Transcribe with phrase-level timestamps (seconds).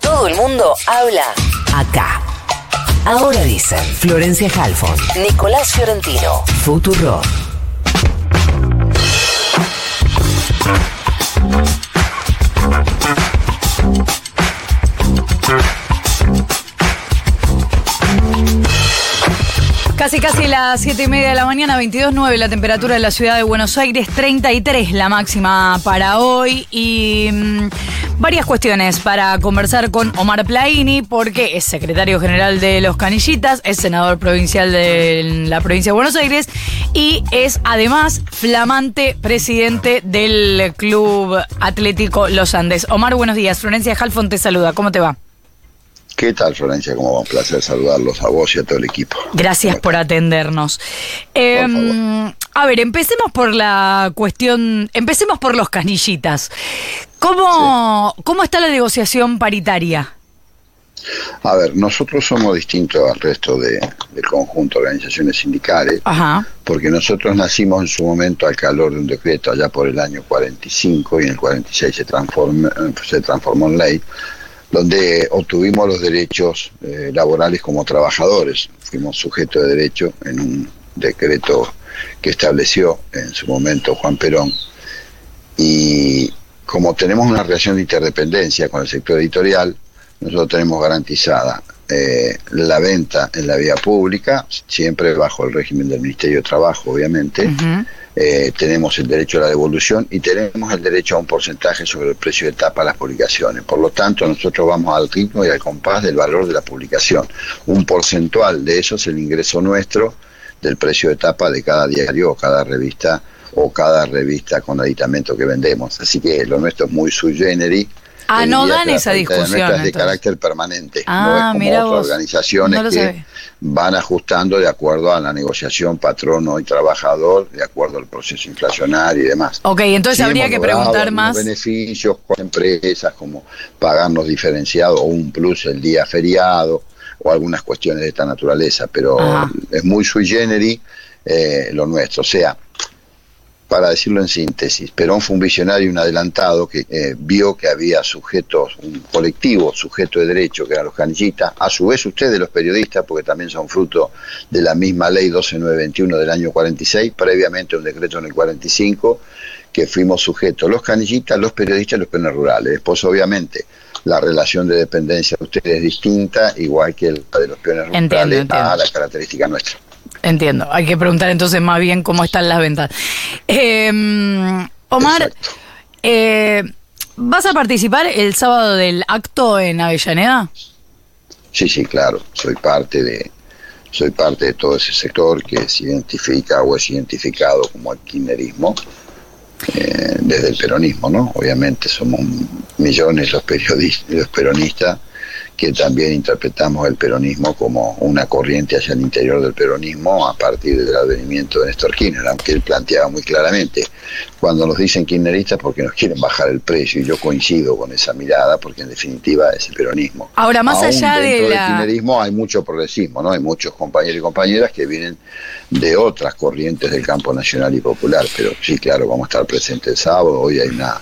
[0.00, 1.24] Todo el mundo habla
[1.74, 2.22] acá.
[3.04, 7.49] Ahora dicen Florencia Halfon, Nicolás Fiorentino, Futurock.
[20.00, 23.36] Casi casi las 7 y media de la mañana, 22.9 la temperatura de la ciudad
[23.36, 27.68] de Buenos Aires, 33 la máxima para hoy y mm,
[28.18, 33.76] varias cuestiones para conversar con Omar Plaini porque es secretario general de Los Canillitas, es
[33.76, 36.48] senador provincial de la provincia de Buenos Aires
[36.94, 42.86] y es además flamante presidente del Club Atlético Los Andes.
[42.88, 43.58] Omar, buenos días.
[43.58, 44.72] Florencia Halfon te saluda.
[44.72, 45.18] ¿Cómo te va?
[46.20, 46.94] ¿Qué tal, Florencia?
[46.94, 47.20] ¿Cómo va?
[47.20, 49.16] Un placer saludarlos a vos y a todo el equipo.
[49.32, 50.78] Gracias por atendernos.
[51.32, 51.66] Eh,
[52.52, 56.50] a ver, empecemos por la cuestión, empecemos por los canillitas.
[57.18, 60.12] ¿Cómo, ¿cómo está la negociación paritaria?
[61.42, 63.80] A ver, nosotros somos distintos al resto de,
[64.12, 66.46] del conjunto de organizaciones sindicales, Ajá.
[66.64, 70.22] porque nosotros nacimos en su momento al calor de un decreto allá por el año
[70.28, 72.68] 45 y en el 46 se, transformó,
[73.08, 74.02] se transformó en ley,
[74.70, 78.68] donde obtuvimos los derechos eh, laborales como trabajadores.
[78.80, 81.72] Fuimos sujetos de derecho en un decreto
[82.20, 84.52] que estableció en su momento Juan Perón.
[85.56, 86.32] Y
[86.64, 89.76] como tenemos una relación de interdependencia con el sector editorial,
[90.20, 96.00] nosotros tenemos garantizada eh, la venta en la vía pública, siempre bajo el régimen del
[96.00, 97.50] Ministerio de Trabajo, obviamente.
[98.16, 102.10] Eh, tenemos el derecho a la devolución y tenemos el derecho a un porcentaje sobre
[102.10, 103.62] el precio de tapa de las publicaciones.
[103.62, 107.28] Por lo tanto, nosotros vamos al ritmo y al compás del valor de la publicación.
[107.66, 110.14] Un porcentual de eso es el ingreso nuestro
[110.60, 113.22] del precio de tapa de cada diario o cada revista
[113.54, 116.00] o cada revista con aditamento que vendemos.
[116.00, 117.86] Así que lo nuestro es muy sui generis
[118.32, 119.72] Ah, no dan esa discusión.
[119.74, 121.02] Es de carácter permanente.
[121.06, 122.06] Ah, no es como mira otras vos.
[122.06, 123.24] organizaciones No que
[123.60, 129.24] van ajustando de acuerdo a la negociación patrono y trabajador, de acuerdo al proceso inflacionario
[129.24, 129.60] y demás.
[129.64, 131.36] Ok, entonces Sí habría que preguntar más.
[131.36, 133.44] beneficios con empresas como
[133.78, 136.84] pagarnos diferenciado o un plus el día feriado
[137.18, 139.50] o algunas cuestiones de esta naturaleza, pero Ajá.
[139.70, 140.80] es muy sui generis
[141.24, 142.22] eh, lo nuestro.
[142.22, 142.56] O sea,
[143.70, 147.68] para decirlo en síntesis, Perón fue un visionario y un adelantado que eh, vio que
[147.68, 152.36] había sujetos, un colectivo, sujeto de derecho, que eran los canillitas, a su vez ustedes
[152.40, 154.10] los periodistas, porque también son fruto
[154.50, 159.20] de la misma ley 12921 del año 46, previamente un decreto en el 45,
[159.72, 162.72] que fuimos sujetos los canillitas, los periodistas y los peones rurales.
[162.72, 163.66] Después, obviamente,
[164.02, 168.02] la relación de dependencia de ustedes es distinta, igual que la de los peones rurales,
[168.02, 168.68] Entiendo, entiendo.
[168.68, 169.78] a la característica nuestra.
[170.22, 172.90] Entiendo, hay que preguntar entonces más bien cómo están las ventas.
[173.48, 173.90] Eh,
[174.88, 175.32] Omar,
[176.02, 176.62] eh,
[177.16, 180.50] ¿vas a participar el sábado del acto en Avellaneda?
[181.52, 182.20] Sí, sí, claro.
[182.32, 183.30] Soy parte de
[183.92, 188.74] soy parte de todo ese sector que se identifica o es identificado como el kirchnerismo
[189.74, 191.32] eh, desde el peronismo, ¿no?
[191.34, 192.20] Obviamente somos
[192.78, 194.98] millones los periodistas, los peronistas
[195.60, 200.82] que también interpretamos el peronismo como una corriente hacia el interior del peronismo a partir
[200.86, 203.84] del advenimiento de Néstor Kirchner, aunque él planteaba muy claramente,
[204.40, 208.14] cuando nos dicen kirchneristas porque nos quieren bajar el precio, y yo coincido con esa
[208.14, 210.30] mirada, porque en definitiva es el peronismo.
[210.36, 213.30] Ahora, más Aún allá de dentro del la- kirchnerismo hay mucho progresismo, ¿no?
[213.30, 215.18] Hay muchos compañeros y compañeras que vienen
[215.68, 219.88] de otras corrientes del campo nacional y popular, pero sí, claro, vamos a estar presentes
[219.88, 220.98] el sábado, hoy hay una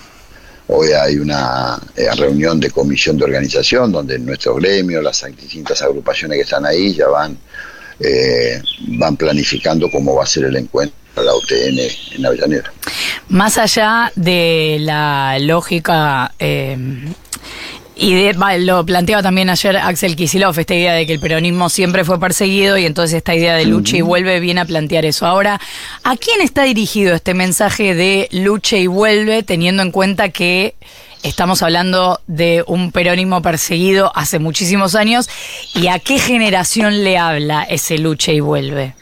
[0.68, 6.36] Hoy hay una eh, reunión de comisión de organización donde nuestros gremios, las distintas agrupaciones
[6.36, 7.38] que están ahí ya van,
[7.98, 8.62] eh,
[8.98, 11.78] van planificando cómo va a ser el encuentro la UTN
[12.16, 12.72] en Avellaneda.
[13.28, 16.76] Más allá de la lógica, eh,
[17.98, 22.04] y de- lo planteaba también ayer Axel Kisilov, esta idea de que el peronismo siempre
[22.04, 25.26] fue perseguido y entonces esta idea de lucha y vuelve viene a plantear eso.
[25.26, 25.60] Ahora,
[26.04, 30.74] ¿a quién está dirigido este mensaje de lucha y vuelve teniendo en cuenta que
[31.24, 35.28] estamos hablando de un peronismo perseguido hace muchísimos años
[35.74, 38.94] y a qué generación le habla ese lucha y vuelve?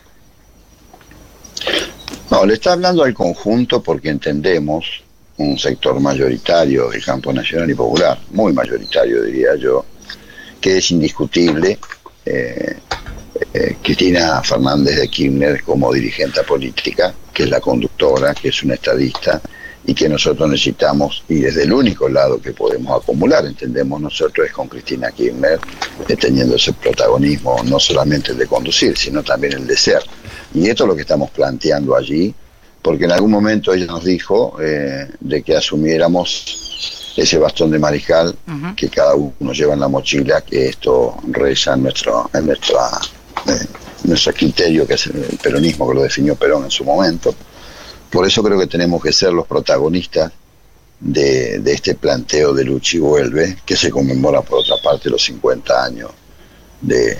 [2.30, 5.02] No, le está hablando al conjunto porque entendemos
[5.38, 9.84] un sector mayoritario del campo nacional y popular, muy mayoritario diría yo,
[10.60, 11.78] que es indiscutible
[12.24, 12.76] eh,
[13.52, 18.74] eh, Cristina Fernández de Kirchner como dirigente política, que es la conductora, que es una
[18.74, 19.40] estadista
[19.88, 24.52] y que nosotros necesitamos, y desde el único lado que podemos acumular, entendemos nosotros, es
[24.52, 25.60] con Cristina Kirchner,
[26.08, 30.02] eh, teniendo ese protagonismo, no solamente el de conducir, sino también el de ser.
[30.54, 32.34] Y esto es lo que estamos planteando allí,
[32.86, 38.36] porque en algún momento ella nos dijo eh, de que asumiéramos ese bastón de mariscal
[38.76, 42.90] que cada uno lleva en la mochila, que esto reza en nuestro, en nuestra,
[43.48, 43.66] eh,
[44.04, 47.34] nuestro criterio, que es el peronismo que lo definió Perón en su momento.
[48.08, 50.30] Por eso creo que tenemos que ser los protagonistas
[51.00, 55.24] de, de este planteo de lucha y vuelve, que se conmemora por otra parte los
[55.24, 56.12] 50 años
[56.80, 57.18] de,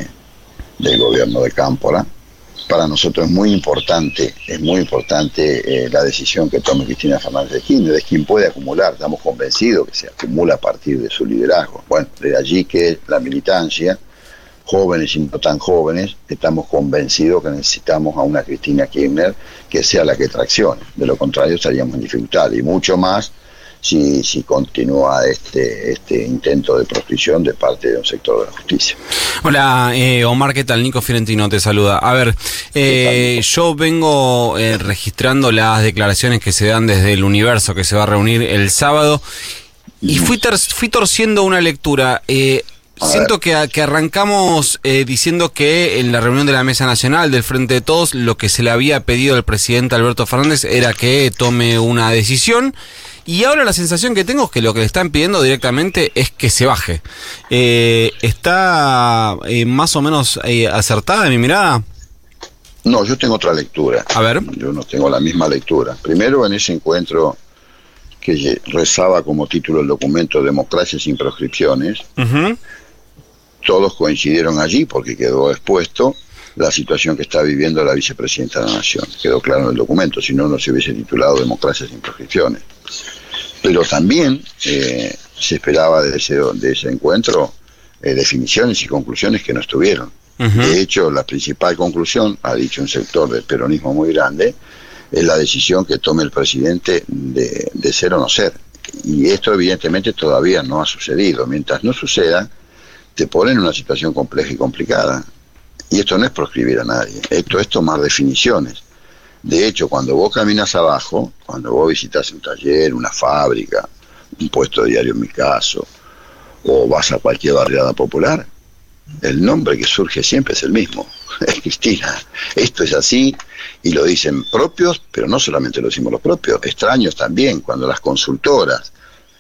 [0.79, 2.07] del gobierno de Cámpora
[2.69, 7.53] para nosotros es muy importante, es muy importante eh, la decisión que tome Cristina Fernández
[7.53, 11.25] de Kirchner, es quien puede acumular, estamos convencidos que se acumula a partir de su
[11.25, 11.85] liderazgo.
[11.89, 13.99] Bueno, de allí que la militancia,
[14.65, 19.35] jóvenes y no tan jóvenes, estamos convencidos que necesitamos a una Cristina Kirchner
[19.71, 23.33] que sea la que traccione, de lo contrario estaríamos en dificultad y mucho más
[23.87, 28.53] si, si continúa este, este intento de proscripción de parte de un sector de la
[28.53, 28.97] justicia.
[29.45, 30.83] Hola, eh, Omar, ¿qué tal?
[30.83, 31.99] Nico Fiorentino te saluda.
[31.99, 32.35] A ver,
[32.75, 37.95] eh, yo vengo eh, registrando las declaraciones que se dan desde el universo que se
[37.95, 39.23] va a reunir el sábado
[40.01, 40.41] y fui,
[40.75, 42.23] fui torciendo una lectura.
[42.99, 47.75] Siento que, que, arrancamos diciendo que en la reunión de la Mesa Nacional del Frente
[47.75, 51.79] de Todos lo que se le había pedido al presidente Alberto Fernández era que tome
[51.79, 52.75] una decisión
[53.27, 56.31] y ahora la sensación que tengo es que lo que le están pidiendo directamente es
[56.31, 57.03] que se baje.
[57.51, 61.83] Eh, ¿Está eh, más o menos eh, acertada mi mirada?
[62.85, 64.05] No, yo tengo otra lectura.
[64.15, 64.41] A ver.
[64.57, 65.97] Yo no tengo la misma lectura.
[66.01, 67.37] Primero, en ese encuentro
[68.21, 72.01] que rezaba como título el documento Democracia sin proscripciones,
[73.65, 76.15] todos coincidieron allí porque quedó expuesto
[76.57, 79.05] la situación que está viviendo la vicepresidenta de la Nación.
[79.21, 82.63] Quedó claro en el documento, si no, no se hubiese titulado Democracia sin proscripciones.
[83.67, 87.53] Pero también eh, se esperaba de ese, de ese encuentro
[88.01, 90.13] eh, definiciones y conclusiones que no estuvieron.
[90.39, 94.55] De hecho, la principal conclusión, ha dicho un sector del peronismo muy grande,
[95.11, 98.53] es la decisión que tome el presidente de, de ser o no ser.
[99.05, 101.47] Y esto evidentemente todavía no ha sucedido.
[101.47, 102.49] Mientras no suceda,
[103.15, 105.25] te pone en una situación compleja y complicada.
[105.91, 108.86] Y esto no es proscribir a nadie, esto es tomar definiciones.
[109.43, 113.89] De hecho, cuando vos caminas abajo, cuando vos visitas un taller, una fábrica,
[114.41, 115.87] un puesto diario en mi caso,
[116.65, 118.47] o vas a cualquier barriada popular,
[119.23, 121.07] el nombre que surge siempre es el mismo,
[121.47, 122.15] es Cristina.
[122.55, 123.35] Esto es así
[123.83, 128.01] y lo dicen propios, pero no solamente lo decimos los propios, extraños también, cuando las
[128.01, 128.93] consultoras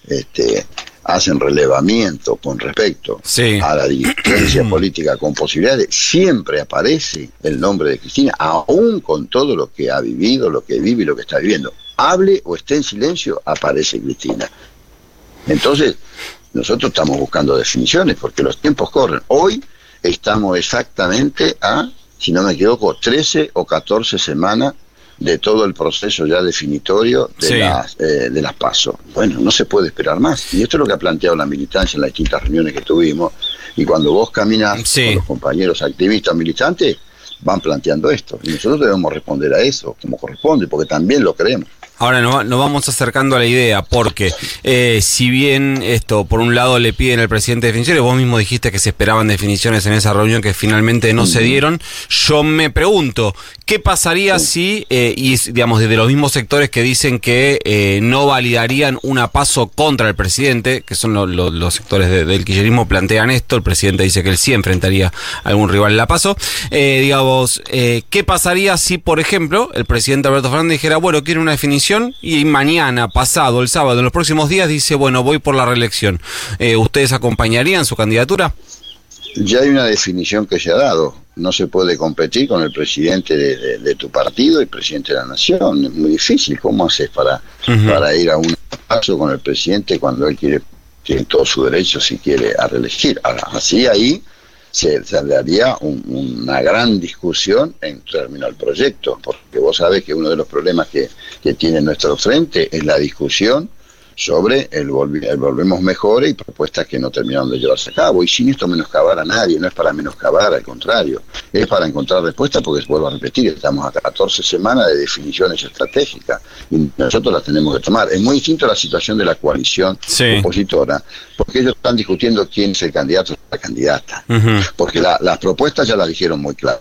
[0.07, 0.67] este,
[1.07, 3.21] hacen relevamiento con respecto
[3.63, 9.55] a la dirigencia política con posibilidades, siempre aparece el nombre de Cristina, aún con todo
[9.55, 11.73] lo que ha vivido, lo que vive y lo que está viviendo.
[11.97, 14.51] Hable o esté en silencio, aparece Cristina.
[15.47, 15.97] Entonces,
[16.53, 19.23] nosotros estamos buscando definiciones porque los tiempos corren.
[19.29, 19.63] Hoy
[20.03, 21.89] estamos exactamente a,
[22.19, 24.75] si no me equivoco, 13 o 14 semanas
[25.19, 28.99] de todo el proceso ya definitorio de, las, eh, de las PASO.
[29.15, 30.53] Bueno, no se puede esperar más.
[30.53, 33.33] Y esto es lo que ha planteado la militancia en las distintas reuniones que tuvimos.
[33.77, 36.99] Y cuando vos caminas con los compañeros activistas militantes,
[37.41, 38.39] van planteando esto.
[38.43, 41.69] Y nosotros debemos responder a eso, como corresponde, porque también lo creemos.
[41.99, 44.31] Ahora nos, vamos acercando a la idea, porque
[44.65, 48.71] eh, si bien esto, por un lado le piden al presidente definiciones, vos mismo dijiste
[48.71, 53.35] que se esperaban definiciones en esa reunión que finalmente no se dieron, yo me pregunto,
[53.65, 58.27] ¿qué pasaría si, eh, y digamos, desde los mismos sectores que dicen que eh, no
[58.27, 63.63] validarían una paso contra el presidente, que son los sectores del kirchnerismo, plantean esto, el
[63.63, 66.37] presidente dice que él sí enfrentaría a algún rival en la paso,
[66.71, 71.86] digamos, ¿qué pasaría si, por ejemplo, el presidente Alberto Fernández dijera, bueno, quiere una definición
[72.21, 76.21] y mañana, pasado, el sábado, en los próximos días dice, bueno, voy por la reelección.
[76.59, 78.55] Eh, ¿Ustedes acompañarían su candidatura?
[79.37, 81.15] Ya hay una definición que se ha dado.
[81.37, 85.85] No se puede competir con el presidente de, tu partido y presidente de la nación.
[85.85, 86.59] Es muy difícil.
[86.59, 87.41] ¿Cómo haces para,
[87.87, 88.57] para ir a un
[88.89, 90.63] paso con el presidente cuando él quiere,
[91.05, 93.21] tiene todo su derecho si quiere a reelegir?
[93.23, 94.23] así ahí
[94.77, 100.37] se, daría una gran discusión en términos del proyecto, porque vos sabés que uno de
[100.37, 101.09] los problemas que,
[101.43, 103.71] que tiene nuestro frente es la discusión
[104.17, 108.25] sobre el, volvemos mejores y propuestas que no terminaron de llevarse a cabo.
[108.25, 112.23] Y sin esto menoscabar a nadie, no es para menoscabar, al contrario, es para encontrar
[112.23, 117.43] respuestas porque, vuelvo a repetir, estamos a 14 semanas de definiciones estratégicas y nosotros las
[117.43, 118.11] tenemos que tomar.
[118.11, 119.99] Es muy distinto la situación de la coalición
[120.39, 121.03] opositora,
[121.37, 124.25] porque ellos están discutiendo quién es el candidato o la candidata,
[124.77, 126.81] porque las propuestas ya las dijeron muy claras.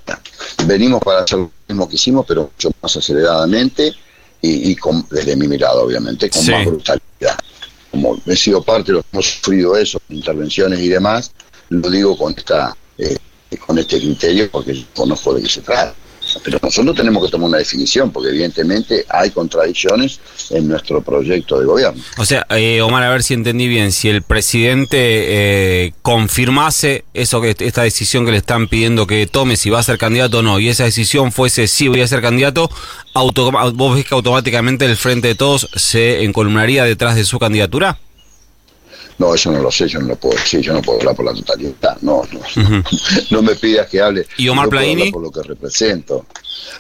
[0.66, 3.94] Venimos para hacer lo mismo que hicimos, pero mucho más aceleradamente
[4.42, 7.38] y, con, desde mi mirada, obviamente, con más brutalidad.
[7.92, 11.32] Como he sido parte que hemos sufrido eso, intervenciones y demás,
[11.70, 13.18] lo digo con esta eh,
[13.66, 15.94] con este criterio porque conozco de qué se trata.
[16.44, 21.66] Pero nosotros tenemos que tomar una definición, porque evidentemente hay contradicciones en nuestro proyecto de
[21.66, 22.02] gobierno.
[22.18, 27.42] O sea, eh, Omar, a ver si entendí bien, si el presidente eh, confirmase eso
[27.42, 30.42] que esta decisión que le están pidiendo que tome, si va a ser candidato o
[30.42, 32.70] no, y esa decisión fuese sí voy a ser candidato,
[33.14, 37.98] ¿vos ves que automáticamente el Frente de Todos se encolumnaría detrás de su candidatura?
[39.18, 41.26] No, eso no lo sé, yo no lo puedo decir, yo no puedo hablar por
[41.26, 42.42] la totalidad, no, no,
[43.32, 44.26] no me pidas que hable.
[44.38, 45.12] ¿Y Omar Plaini?
[45.12, 46.26] por lo que represento.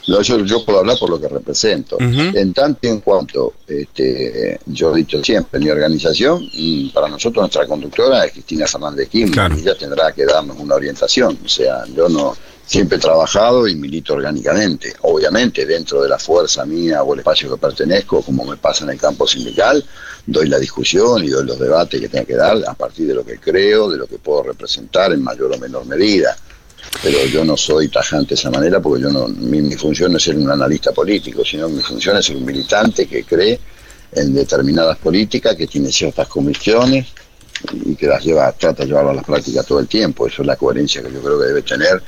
[0.07, 1.97] No, yo, puedo hablar por lo que represento.
[1.99, 7.41] En tanto y en cuanto, este, yo he dicho siempre, mi organización, y para nosotros
[7.43, 11.37] nuestra conductora es Cristina Fernández Kim, y ella tendrá que darnos una orientación.
[11.43, 12.35] O sea, yo no
[12.65, 14.93] siempre he trabajado y milito orgánicamente.
[15.01, 18.91] Obviamente, dentro de la fuerza mía o el espacio que pertenezco, como me pasa en
[18.91, 19.83] el campo sindical,
[20.25, 23.25] doy la discusión y doy los debates que tenga que dar a partir de lo
[23.25, 26.35] que creo, de lo que puedo representar en mayor o menor medida.
[27.01, 30.23] Pero yo no soy tajante de esa manera porque yo no, mi, función no es
[30.23, 33.59] ser un analista político, sino mi función es ser un militante que cree
[34.11, 37.07] en determinadas políticas, que tiene ciertas comisiones
[37.85, 40.27] y que las lleva, trata de llevarlas a la práctica todo el tiempo.
[40.27, 42.01] Eso es la coherencia que yo creo que debe tener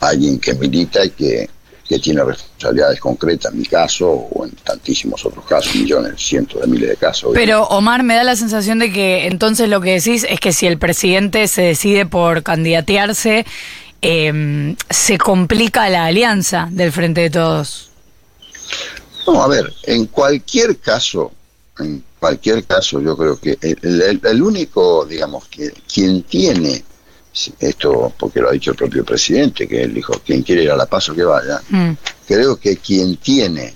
[0.00, 1.50] alguien que milita y que
[1.88, 6.66] que tiene responsabilidades concretas, en mi caso o en tantísimos otros casos, millones, cientos de
[6.66, 7.30] miles de casos.
[7.34, 10.66] Pero Omar, me da la sensación de que entonces lo que decís es que si
[10.66, 13.46] el presidente se decide por candidatearse,
[14.02, 17.90] em, se complica la alianza del Frente de Todos.
[19.26, 21.32] No, a ver, en cualquier caso,
[21.78, 26.84] en cualquier caso, yo creo que el, el único, digamos, que quien tiene
[27.60, 30.76] esto porque lo ha dicho el propio presidente, que él dijo, quien quiere ir a
[30.76, 31.92] la paso que vaya, mm.
[32.26, 33.74] creo que quien tiene,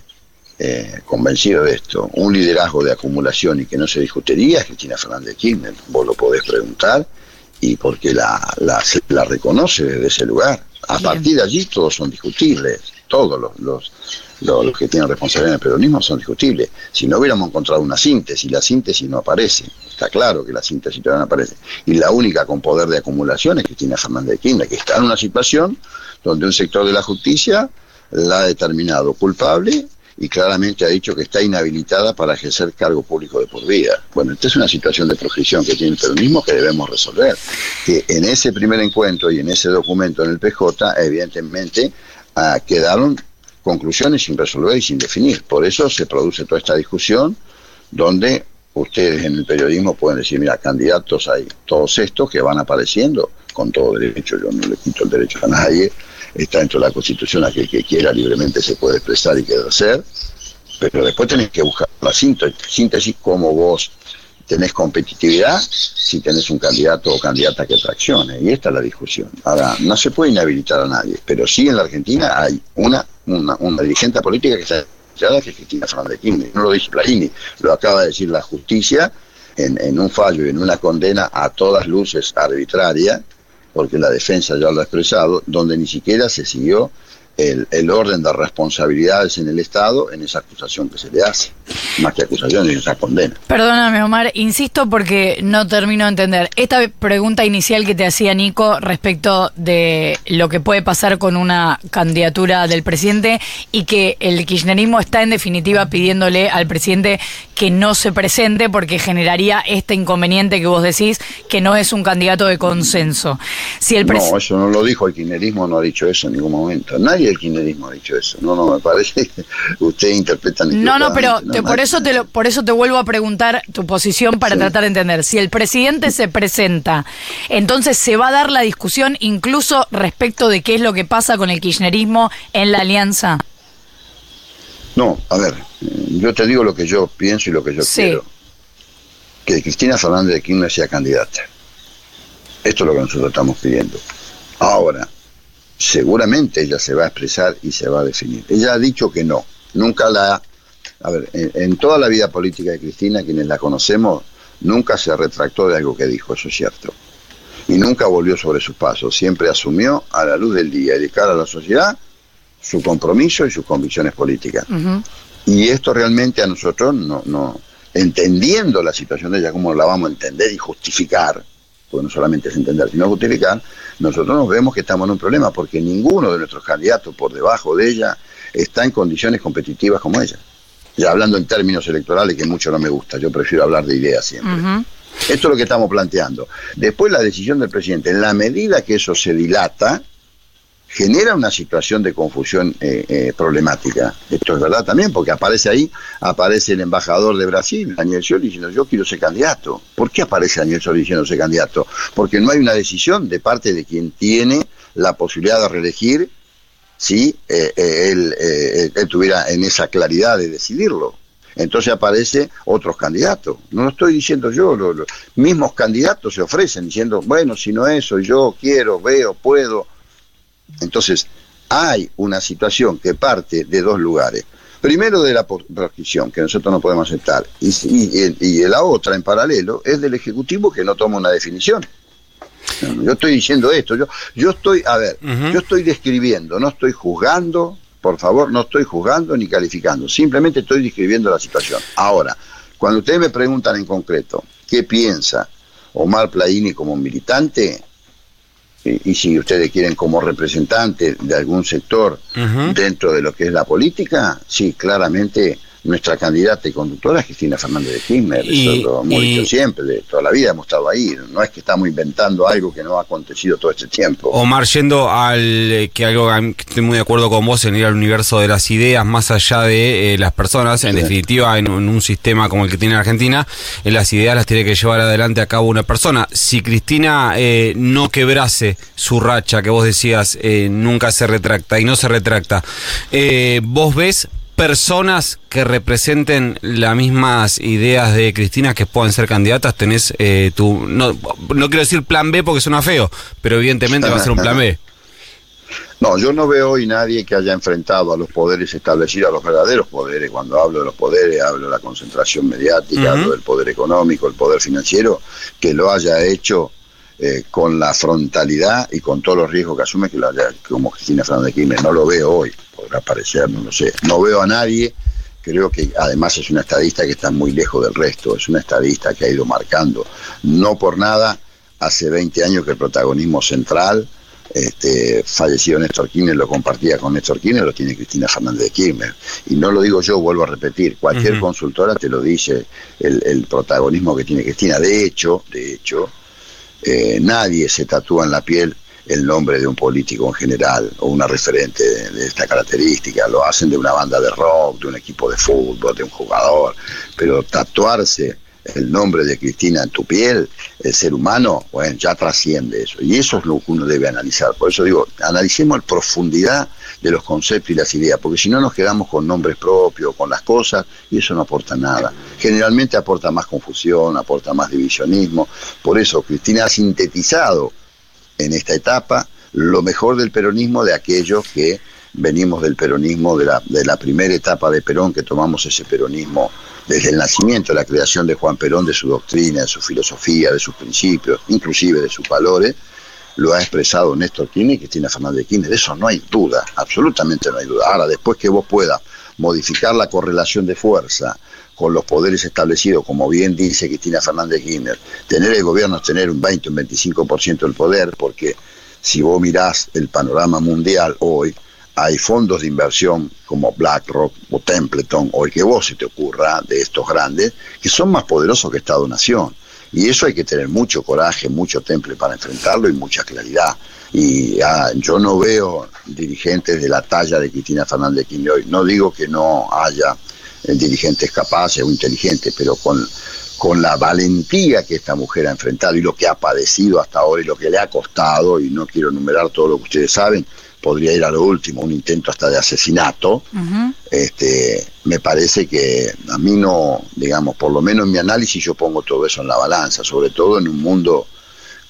[0.59, 4.97] eh, convencido de esto, un liderazgo de acumulación y que no se discutiría es Cristina
[4.97, 7.07] Fernández Kirchner, vos lo podés preguntar,
[7.61, 10.65] y porque la, la, reconoce desde ese lugar.
[10.89, 13.93] A partir de allí todos son discutibles, todos los, los,
[14.41, 16.71] los, que tienen responsabilidad en el peronismo son discutibles.
[16.93, 19.65] Si no hubiéramos encontrado una síntesis, la síntesis no aparece.
[19.87, 21.57] Está claro que la síntesis todavía no aparece.
[21.87, 25.03] Y la única con poder de acumulación es Cristina Fernández de Kirchner, que está en
[25.03, 25.77] una situación
[26.23, 27.69] donde un sector de la justicia
[28.13, 33.41] la ha determinado culpable y claramente ha dicho que está inhabilitada para ejercer cargo público
[33.41, 34.03] de por vida.
[34.15, 37.37] Bueno, esta es una situación de proscripción que tiene el peronismo que debemos resolver.
[37.87, 41.91] Que en ese primer encuentro y en ese documento en el PJ, evidentemente,
[42.35, 43.17] ah, quedaron
[43.63, 45.43] conclusiones sin resolver y sin definir.
[45.43, 47.37] Por eso se produce toda esta discusión
[47.91, 48.45] donde
[48.75, 53.73] ustedes en el periodismo pueden decir, mira, candidatos hay todos estos que van apareciendo con
[53.73, 55.93] todo derecho, yo no le quito el derecho a nadie,
[56.35, 60.03] está dentro de la Constitución, aquel que quiera libremente se puede expresar y quiere hacer,
[60.79, 63.91] pero después tenés que buscar la síntesis como vos
[64.51, 68.41] tenés competitividad si tenés un candidato o candidata que traccione.
[68.41, 69.31] Y esta es la discusión.
[69.45, 73.55] Ahora, no se puede inhabilitar a nadie, pero sí en la Argentina hay una, una,
[73.61, 76.51] una dirigente política que está que es Cristina Fernández Kirchner.
[76.55, 77.31] No lo dice Plaini,
[77.61, 79.13] lo acaba de decir la justicia
[79.57, 83.23] en, en un fallo y en una condena a todas luces arbitraria,
[83.73, 86.91] porque la defensa ya lo ha expresado, donde ni siquiera se siguió
[87.41, 91.51] el, orden de responsabilidades en el Estado en esa acusación que se le hace,
[91.99, 93.35] más que acusación, en esa condena.
[93.47, 96.51] Perdóname, Omar, insisto porque no termino de entender.
[96.57, 101.81] Esta pregunta inicial que te hacía Nico respecto de lo que puede pasar con una
[101.91, 103.41] candidatura del presidente
[103.73, 107.21] y que el kirchnerismo está en definitiva pidiéndole al presidente
[107.55, 111.19] que no se presente porque generaría este inconveniente que vos decís,
[111.49, 113.39] que no es un candidato de consenso.
[113.79, 116.53] Si el no, eso no lo dijo el kirchnerismo, no ha dicho eso en ningún
[116.53, 116.99] momento.
[116.99, 118.39] Nadie el kirchnerismo ha dicho eso.
[118.41, 119.45] No, no, me parece que
[119.81, 120.83] ustedes interpretan.
[120.83, 124.57] No, no, pero por, eso te por eso te vuelvo a preguntar tu posición para
[124.57, 125.25] tratar de entender.
[125.25, 127.05] Si el presidente se presenta,
[127.49, 131.37] entonces se va a dar la discusión incluso respecto de qué es lo que pasa
[131.37, 133.39] con el kirchnerismo en la alianza.
[134.97, 138.25] No, a ver, yo te digo lo que yo pienso y lo que yo quiero.
[139.45, 141.41] Que Cristina Fernández de Kirchner sea candidata.
[142.63, 143.99] Esto es lo que nosotros estamos pidiendo.
[144.59, 145.09] Ahora,
[145.81, 148.45] seguramente ella se va a expresar y se va a definir.
[148.51, 149.45] Ella ha dicho que no,
[149.75, 150.41] nunca la...
[151.03, 154.23] A ver, en, toda la vida política de Cristina, quienes la conocemos,
[154.61, 156.93] nunca se retractó de algo que dijo, eso es cierto.
[157.69, 161.09] Y nunca volvió sobre sus pasos, siempre asumió a la luz del día y de
[161.09, 161.97] cara a la sociedad
[162.61, 164.67] su compromiso y sus convicciones políticas.
[165.47, 167.59] Y esto realmente a nosotros, no, no,
[167.95, 171.43] entendiendo la situación de ella, como la vamos a entender y justificar,
[171.91, 173.61] porque no solamente es entender, sino justificar,
[173.99, 177.75] nosotros nos vemos que estamos en un problema porque ninguno de nuestros candidatos por debajo
[177.75, 178.17] de ella
[178.53, 180.39] está en condiciones competitivas como ella.
[180.97, 184.25] Ya hablando en términos electorales, que mucho no me gusta, yo prefiero hablar de ideas
[184.25, 184.85] siempre.
[185.23, 186.49] Esto es lo que estamos planteando.
[186.77, 190.03] Después la decisión del presidente, en la medida que eso se dilata,
[190.93, 194.13] genera una situación de confusión eh, eh, problemática.
[194.29, 198.71] Esto es verdad también, porque aparece ahí, aparece el embajador de Brasil, Daniel Scioli, diciendo
[198.71, 199.81] yo quiero ser candidato.
[199.95, 201.87] ¿Por qué aparece Daniel Scioli diciendo ser candidato?
[202.13, 206.29] Porque no hay una decisión de parte de quien tiene la posibilidad de reelegir
[206.97, 208.35] si eh, él,
[208.95, 211.15] él tuviera en esa claridad de decidirlo.
[211.55, 213.59] Entonces aparece otros candidatos.
[213.71, 215.07] No lo estoy diciendo yo, los
[215.37, 219.87] mismos candidatos se ofrecen diciendo, bueno, si no eso, yo quiero, veo, puedo
[220.81, 221.27] entonces,
[221.69, 224.45] hay una situación que parte de dos lugares.
[224.81, 230.01] Primero de la proscripción, que nosotros no podemos aceptar, y, la otra, en paralelo, es
[230.01, 231.85] del Ejecutivo que no toma una definición.
[233.03, 237.79] Yo estoy diciendo esto, yo, yo estoy, a ver, yo estoy describiendo, no estoy juzgando,
[238.01, 241.81] por favor, no estoy juzgando ni calificando, simplemente estoy describiendo la situación.
[241.97, 242.37] Ahora,
[242.79, 245.47] cuando ustedes me preguntan en concreto qué piensa
[245.93, 247.83] Omar Plaini como militante,
[248.85, 252.19] y si ustedes quieren como representante de algún sector
[252.75, 257.57] dentro de lo que es la política, sí, claramente nuestra candidata y conductora es Cristina
[257.57, 261.43] Fernández de Kirchner, eso lo hemos dicho siempre, toda la vida hemos estado ahí, no
[261.43, 264.29] es que estamos inventando algo que no ha acontecido todo este tiempo.
[264.31, 267.87] Omar, yendo al eh, que algo que estoy muy de acuerdo con vos en ir
[267.87, 272.03] al universo de las ideas, más allá de eh, las personas, en definitiva, en, un
[272.03, 273.47] sistema como el que tiene Argentina,
[273.85, 276.29] en las ideas las tiene que llevar adelante a cabo una persona.
[276.31, 281.97] Si Cristina eh, no quebrase su racha, que vos decías, nunca se retracta y no
[281.97, 282.63] se retracta,
[283.63, 284.29] vos ves
[284.61, 290.87] personas que representen las mismas ideas de Cristina que puedan ser candidatas, tenés eh, tu...
[290.87, 294.39] No, no quiero decir plan B porque suena feo, pero evidentemente va a ser un
[294.39, 294.79] plan B.
[296.01, 299.43] No, yo no veo hoy nadie que haya enfrentado a los poderes establecidos, a los
[299.45, 300.31] verdaderos poderes.
[300.31, 304.33] Cuando hablo de los poderes, hablo de la concentración mediática, hablo del poder económico, el
[304.33, 305.21] poder financiero,
[305.61, 306.73] que lo haya hecho
[307.23, 310.91] eh, con la frontalidad y con todos los riesgos que asume que lo haya, como
[310.91, 311.83] Cristina Fernández Kirchner.
[311.83, 313.93] No lo veo hoy podrá parecer, no lo sé.
[314.07, 314.95] No veo a nadie,
[315.43, 319.15] creo que además es una estadista que está muy lejos del resto, es una estadista
[319.15, 320.07] que ha ido marcando.
[320.45, 321.39] No por nada,
[321.79, 324.09] hace 20 años que el protagonismo central,
[324.53, 329.15] este, fallecido Néstor Kirchner lo compartía con Néstor Kirchner, lo tiene Cristina Fernández de Kirchner.
[329.49, 332.67] Y no lo digo yo, vuelvo a repetir, cualquier consultora te lo dice
[332.99, 334.79] el, protagonismo que tiene Cristina.
[334.79, 336.11] De hecho, de hecho,
[336.83, 338.75] eh, nadie se tatúa en la piel
[339.07, 343.27] el nombre de un político en general o una referente de, esta característica.
[343.29, 346.77] Lo hacen de una banda de rock, de un equipo de fútbol, de un jugador,
[347.17, 350.49] pero tatuarse el nombre de Cristina en tu piel,
[350.81, 352.99] el ser humano, bueno, ya trasciende eso.
[353.01, 354.55] Y eso es lo que uno debe analizar.
[354.55, 356.69] Por eso digo, analicemos en profundidad
[357.01, 360.29] de los conceptos y las ideas, porque si no nos quedamos con nombres propios, con
[360.29, 362.13] las cosas, y eso no aporta nada.
[362.39, 365.49] Generalmente aporta más confusión, aporta más divisionismo.
[365.83, 367.73] Por eso Cristina ha sintetizado
[368.37, 371.81] en esta etapa lo mejor del peronismo de aquellos que
[372.13, 376.51] venimos del peronismo, de la, de la primera etapa de Perón, que tomamos ese peronismo
[376.91, 380.59] desde el nacimiento, la creación de Juan Perón, de su doctrina, de su filosofía, de
[380.59, 382.75] sus principios, inclusive de sus valores,
[383.37, 385.71] lo ha expresado Néstor Kirchner y Cristina Fernández de Kirchner.
[385.71, 387.85] De eso no hay duda, absolutamente no hay duda.
[387.93, 389.01] Ahora, después que vos puedas
[389.39, 391.39] modificar la correlación de fuerza,
[391.77, 394.99] con los poderes establecidos, como bien dice Cristina Fernández Kirchner,
[395.29, 398.55] tener el gobierno es tener un 20, un 25% del poder, porque
[399.01, 401.55] si vos mirás el panorama mundial hoy,
[402.05, 406.61] hay fondos de inversión como BlackRock o Templeton o el que vos se te ocurra
[406.67, 409.55] de estos grandes, que son más poderosos que Estado-Nación.
[409.93, 413.77] Y eso hay que tener mucho coraje, mucho temple para enfrentarlo y mucha claridad.
[414.13, 418.65] Y ah, yo no veo dirigentes de la talla de Cristina Fernández hoy.
[418.67, 420.17] No digo que no haya
[420.63, 423.05] dirigentes capaces o inteligentes, pero con,
[423.59, 427.43] con la valentía que esta mujer ha enfrentado y lo que ha padecido hasta ahora
[427.43, 430.47] y lo que le ha costado, y no quiero enumerar todo lo que ustedes saben,
[430.81, 433.43] podría ir a lo último, un intento hasta de asesinato,
[434.11, 438.75] este, me parece que a mí no, digamos, por lo menos en mi análisis yo
[438.75, 441.27] pongo todo eso en la balanza, sobre todo en un mundo,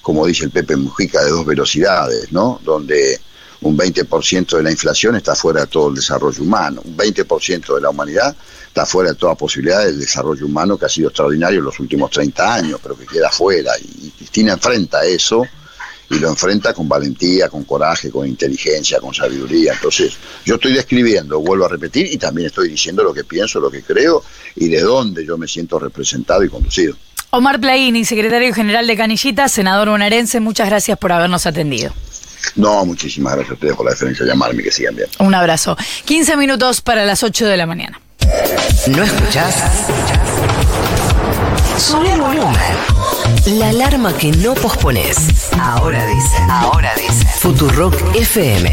[0.01, 2.59] como dice el Pepe Mujica, de dos velocidades, ¿no?
[2.63, 3.19] Donde
[3.61, 7.81] un 20% de la inflación está fuera de todo el desarrollo humano, un 20% de
[7.81, 8.35] la humanidad
[8.67, 12.09] está fuera de toda posibilidad del desarrollo humano que ha sido extraordinario en los últimos
[12.09, 13.73] 30 años, pero que queda fuera.
[13.79, 15.45] Y Cristina enfrenta eso
[16.11, 19.73] y lo enfrenta con valentía, con coraje, con inteligencia, con sabiduría.
[19.73, 20.13] Entonces,
[20.45, 23.81] yo estoy describiendo, vuelvo a repetir, y también estoy diciendo lo que pienso, lo que
[23.81, 24.23] creo
[24.55, 26.95] y de dónde yo me siento representado y conducido.
[27.29, 31.93] Omar Plaini, secretario general de Canillita, senador bonaerense, muchas gracias por habernos atendido.
[32.55, 35.07] No, muchísimas gracias a ustedes por la diferencia de llamarme, que sigan bien.
[35.19, 35.77] Un abrazo.
[36.05, 38.01] 15 minutos para las 8 de la mañana.
[38.87, 39.55] ¿No escuchás?
[41.77, 43.00] Sube el volumen.
[43.45, 45.49] La alarma que no pospones.
[45.59, 46.37] Ahora dice.
[46.49, 47.25] Ahora dice.
[47.39, 48.69] Futurock FM